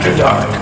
[0.00, 0.59] After Dark.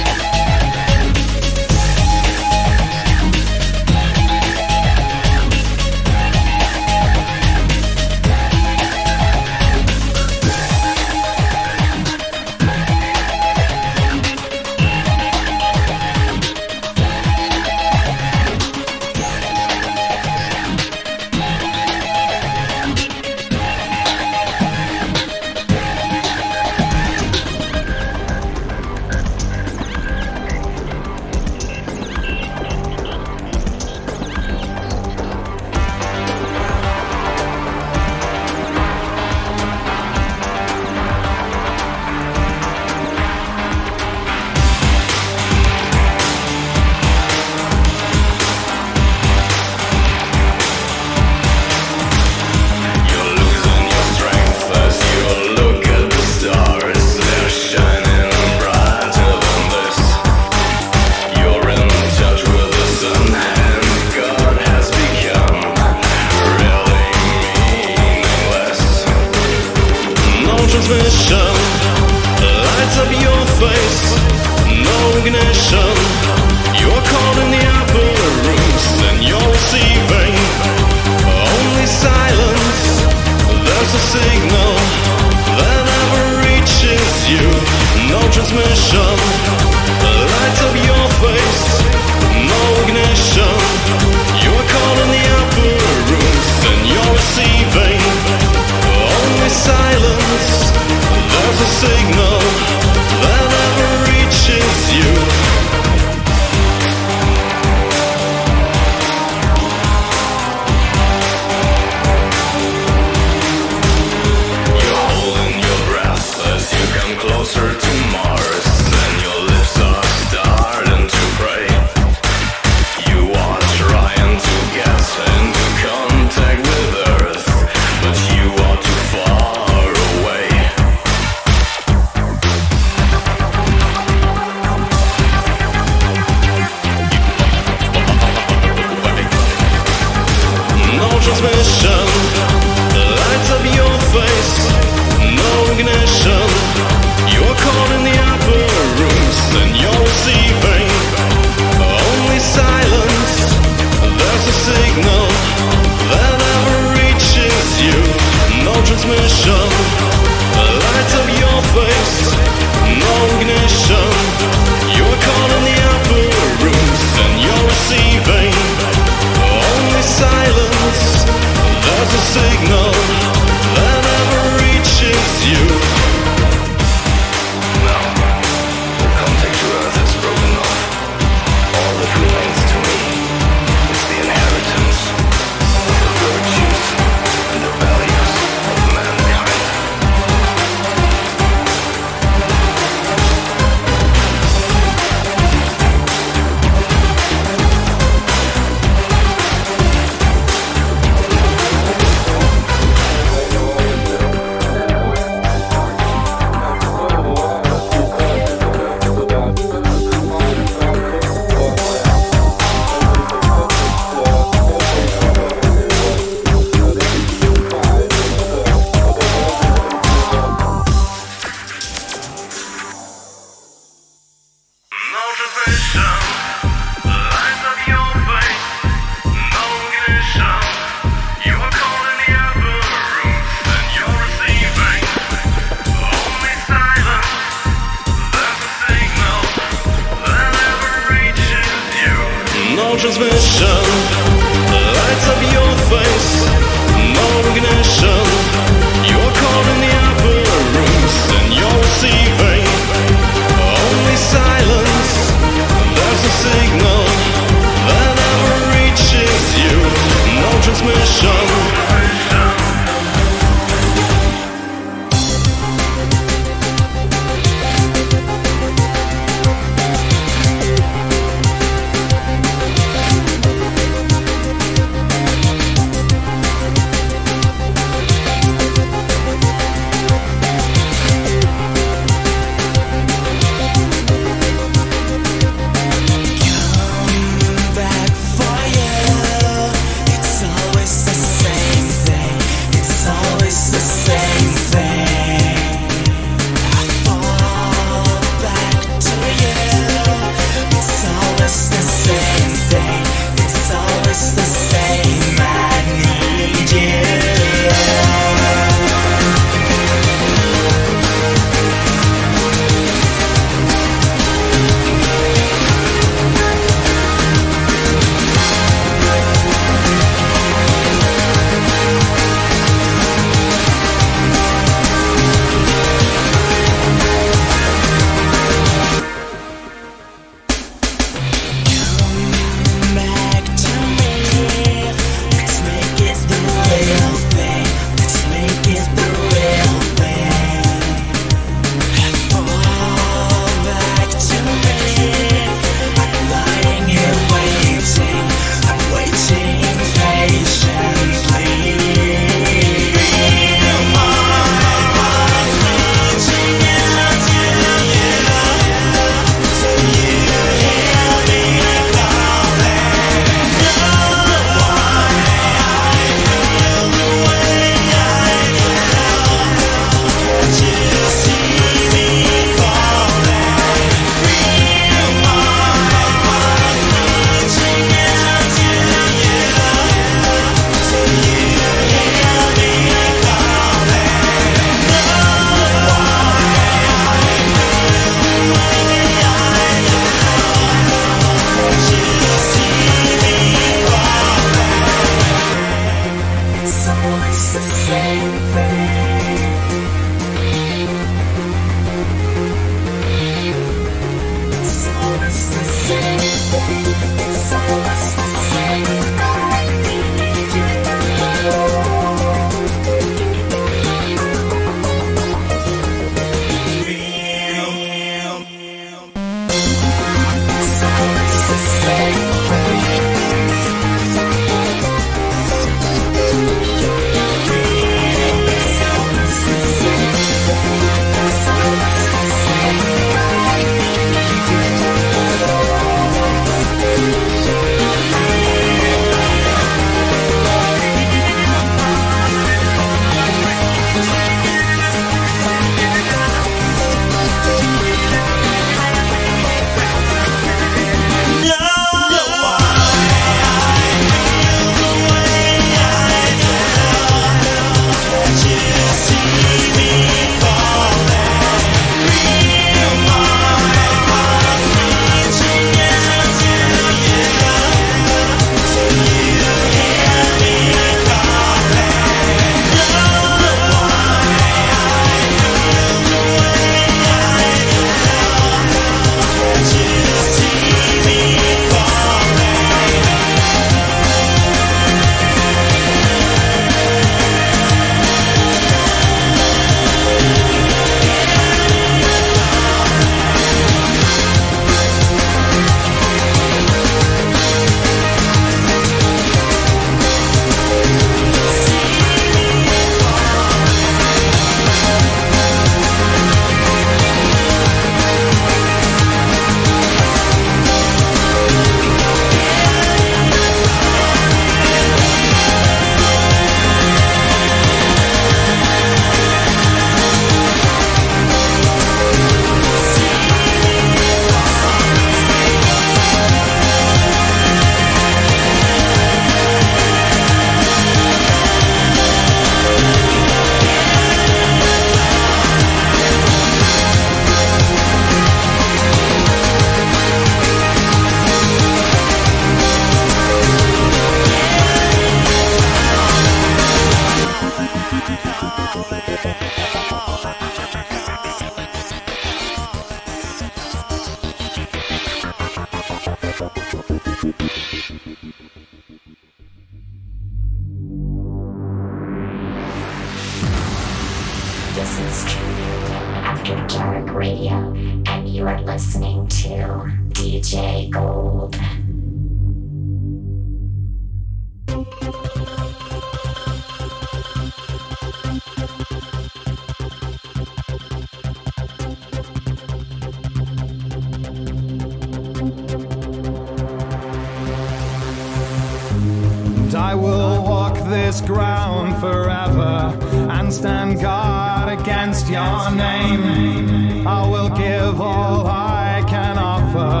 [590.64, 592.96] walk this ground forever
[593.36, 597.06] and stand guard against your name.
[597.06, 600.00] I will give all I can offer,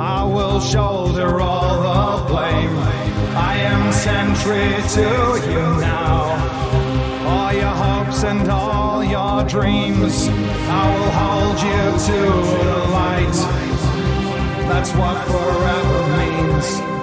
[0.00, 2.76] I will shoulder all the blame.
[3.50, 5.08] I am sentry to
[5.52, 6.18] you now,
[7.30, 10.14] all your hopes and all your dreams.
[10.80, 12.20] I will hold you to
[12.70, 13.38] the light.
[14.70, 17.01] That's what forever means.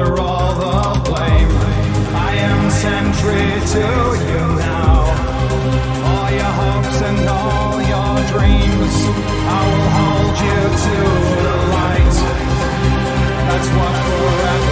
[0.00, 1.50] shoulder all the blame.
[2.14, 3.86] I am sentry to
[4.30, 5.00] you now.
[6.10, 8.96] All your hopes and all your dreams,
[9.48, 10.96] I will hold you to
[11.44, 12.16] the light.
[13.46, 14.69] That's what forever.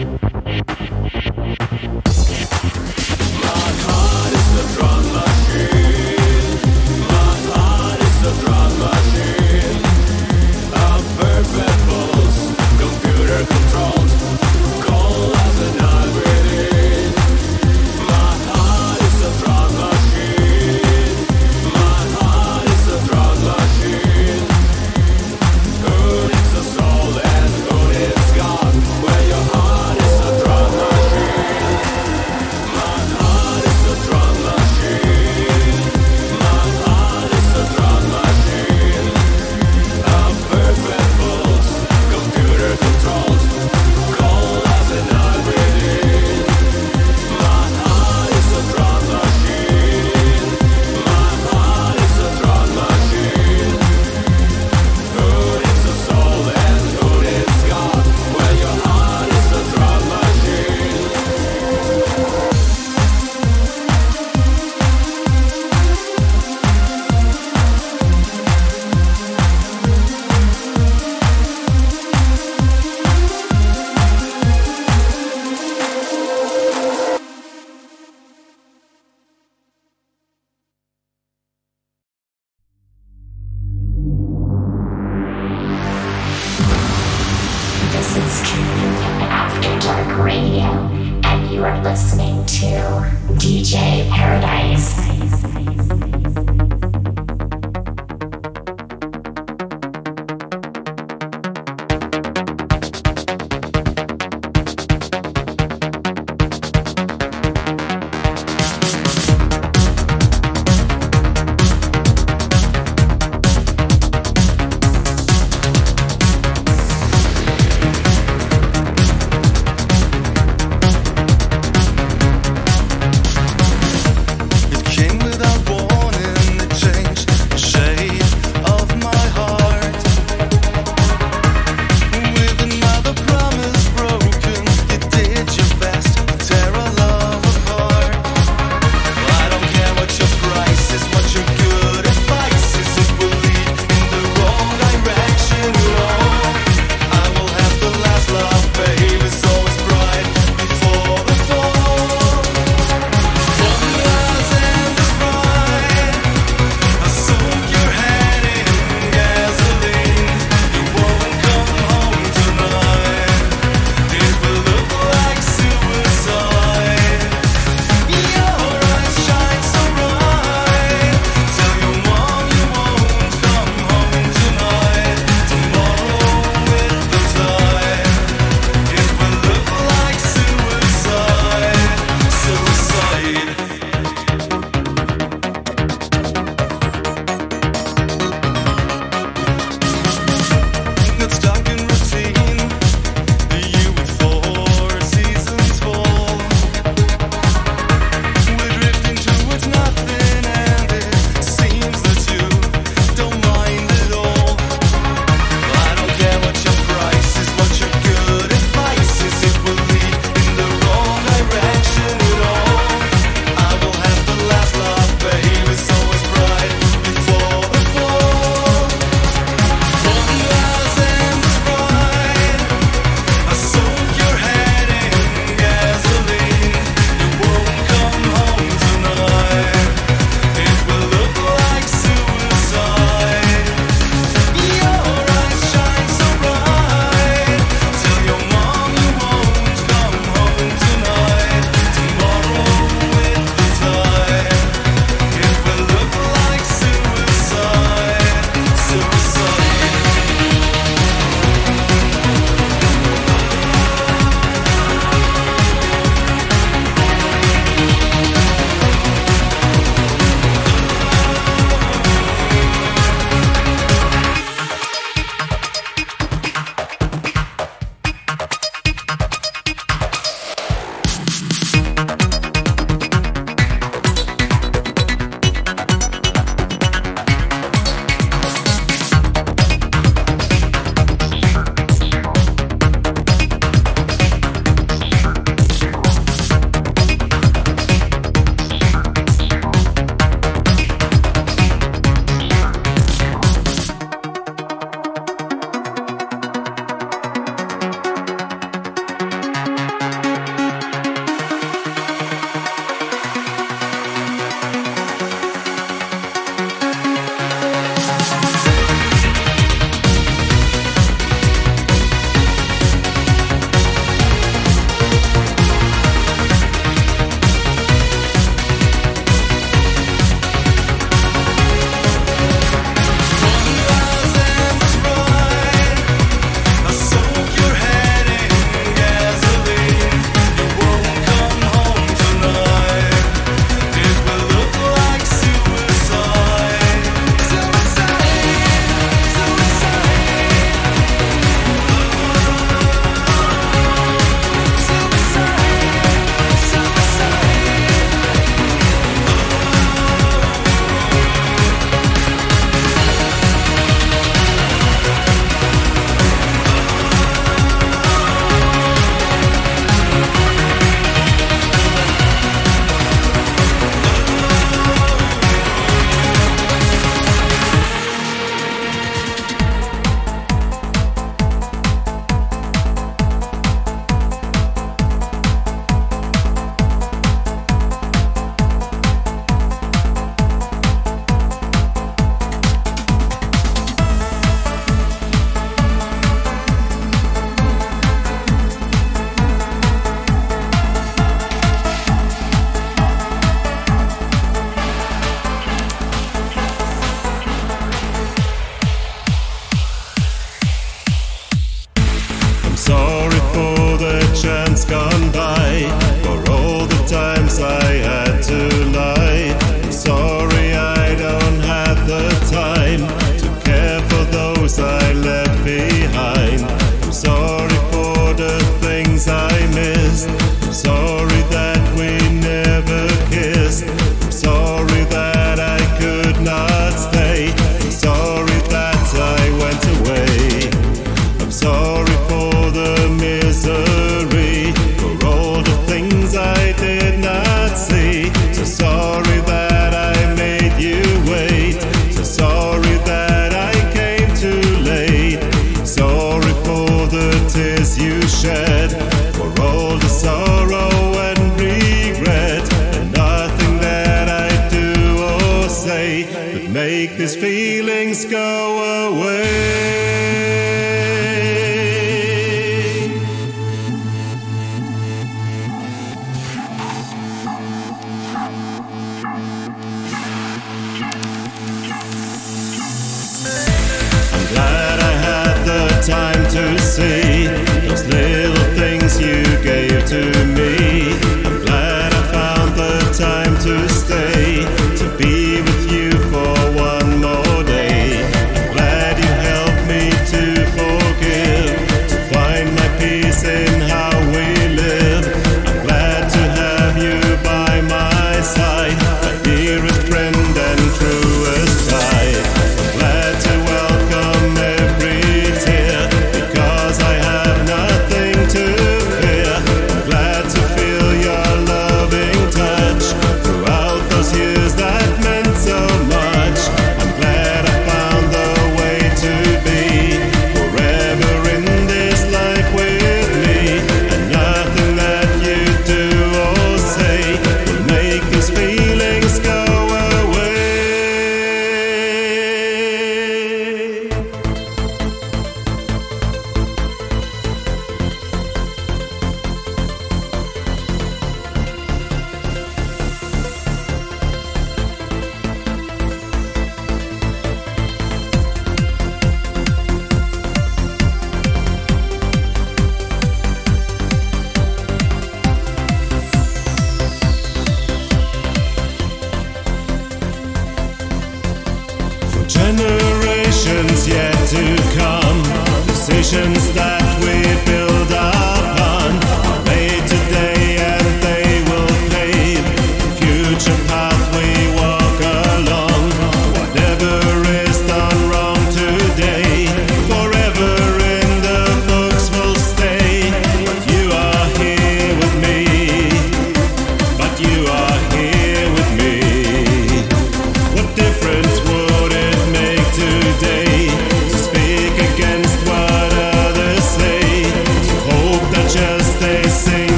[0.00, 0.29] you.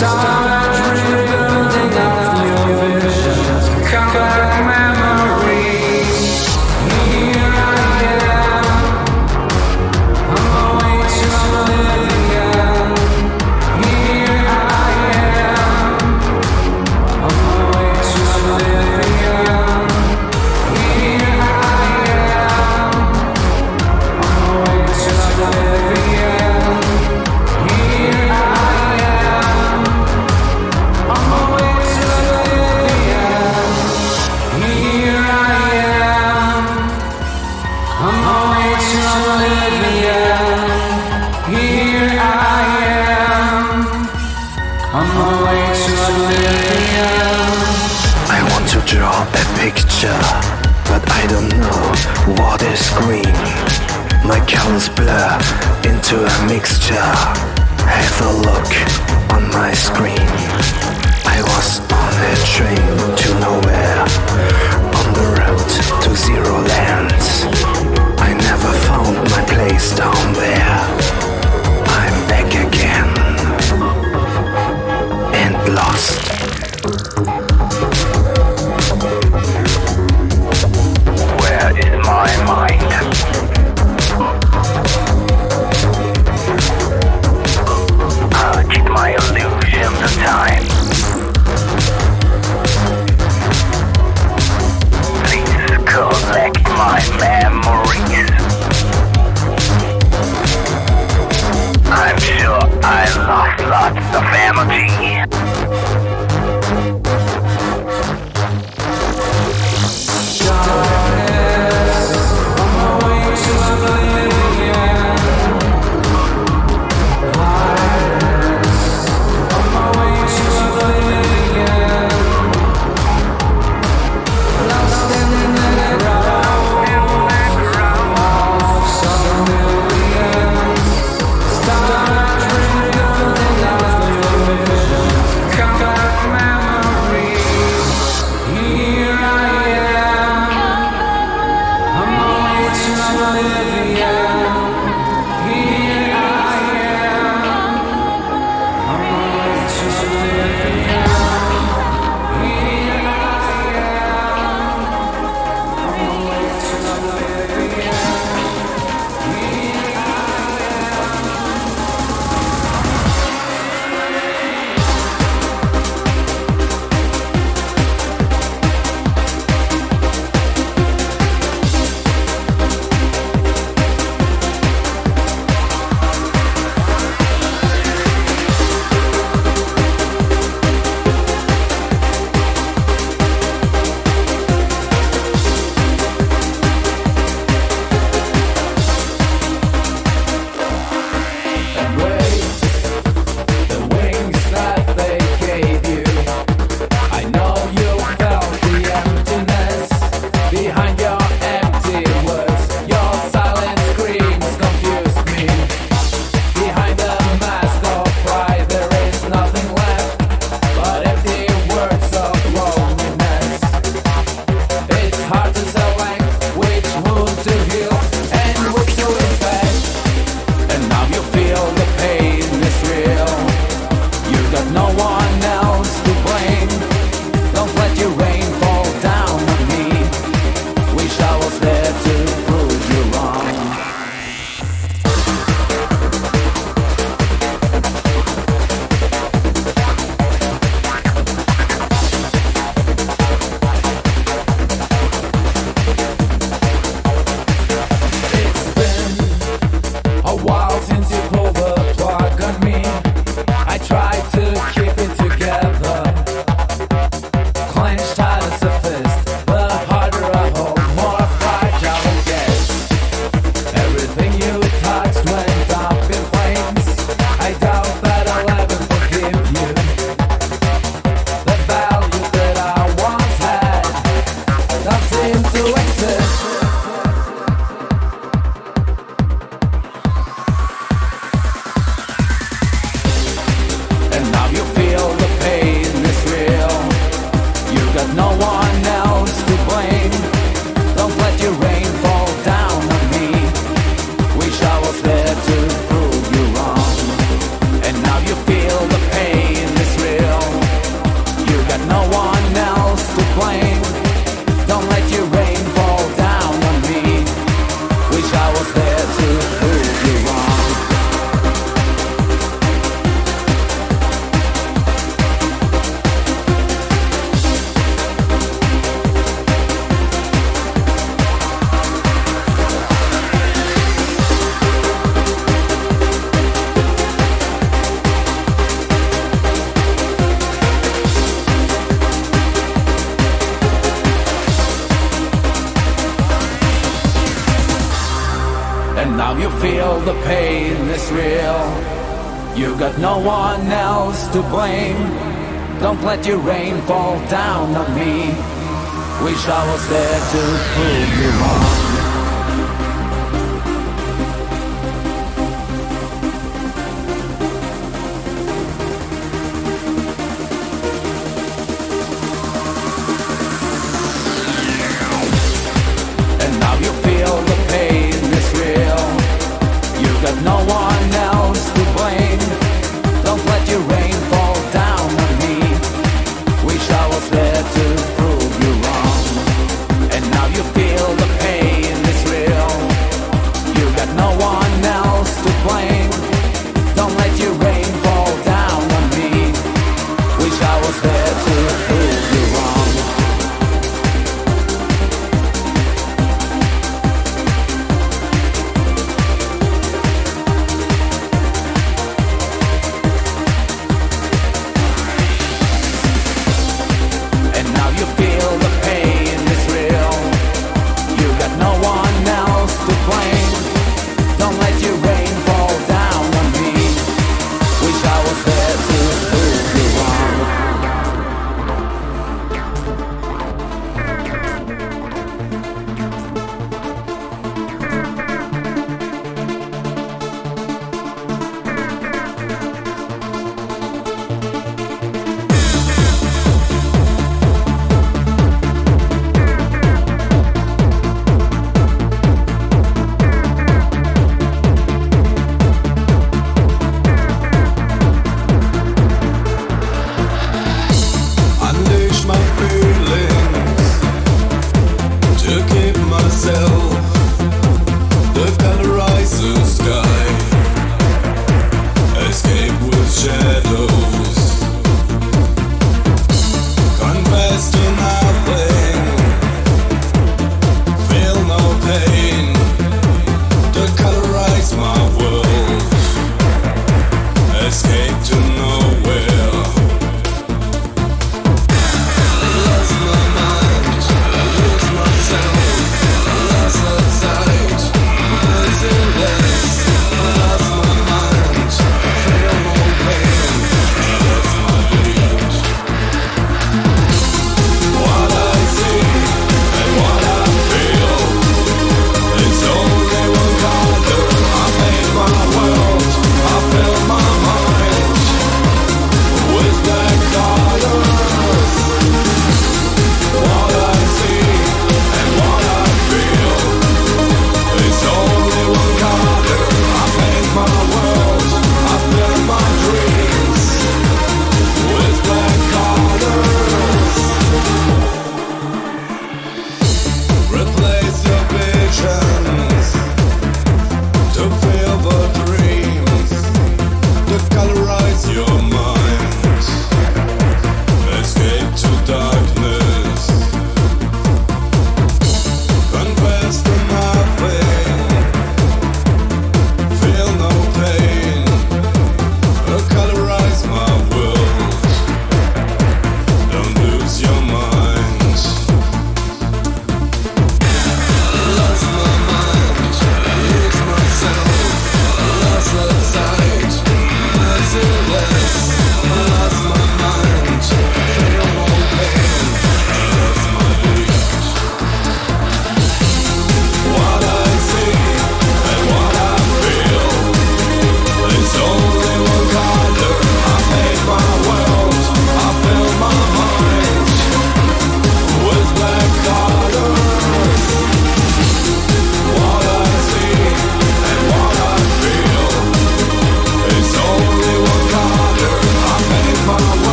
[0.00, 0.29] Stars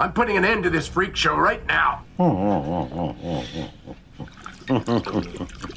[0.00, 2.04] I'm putting an end to this freak show right now.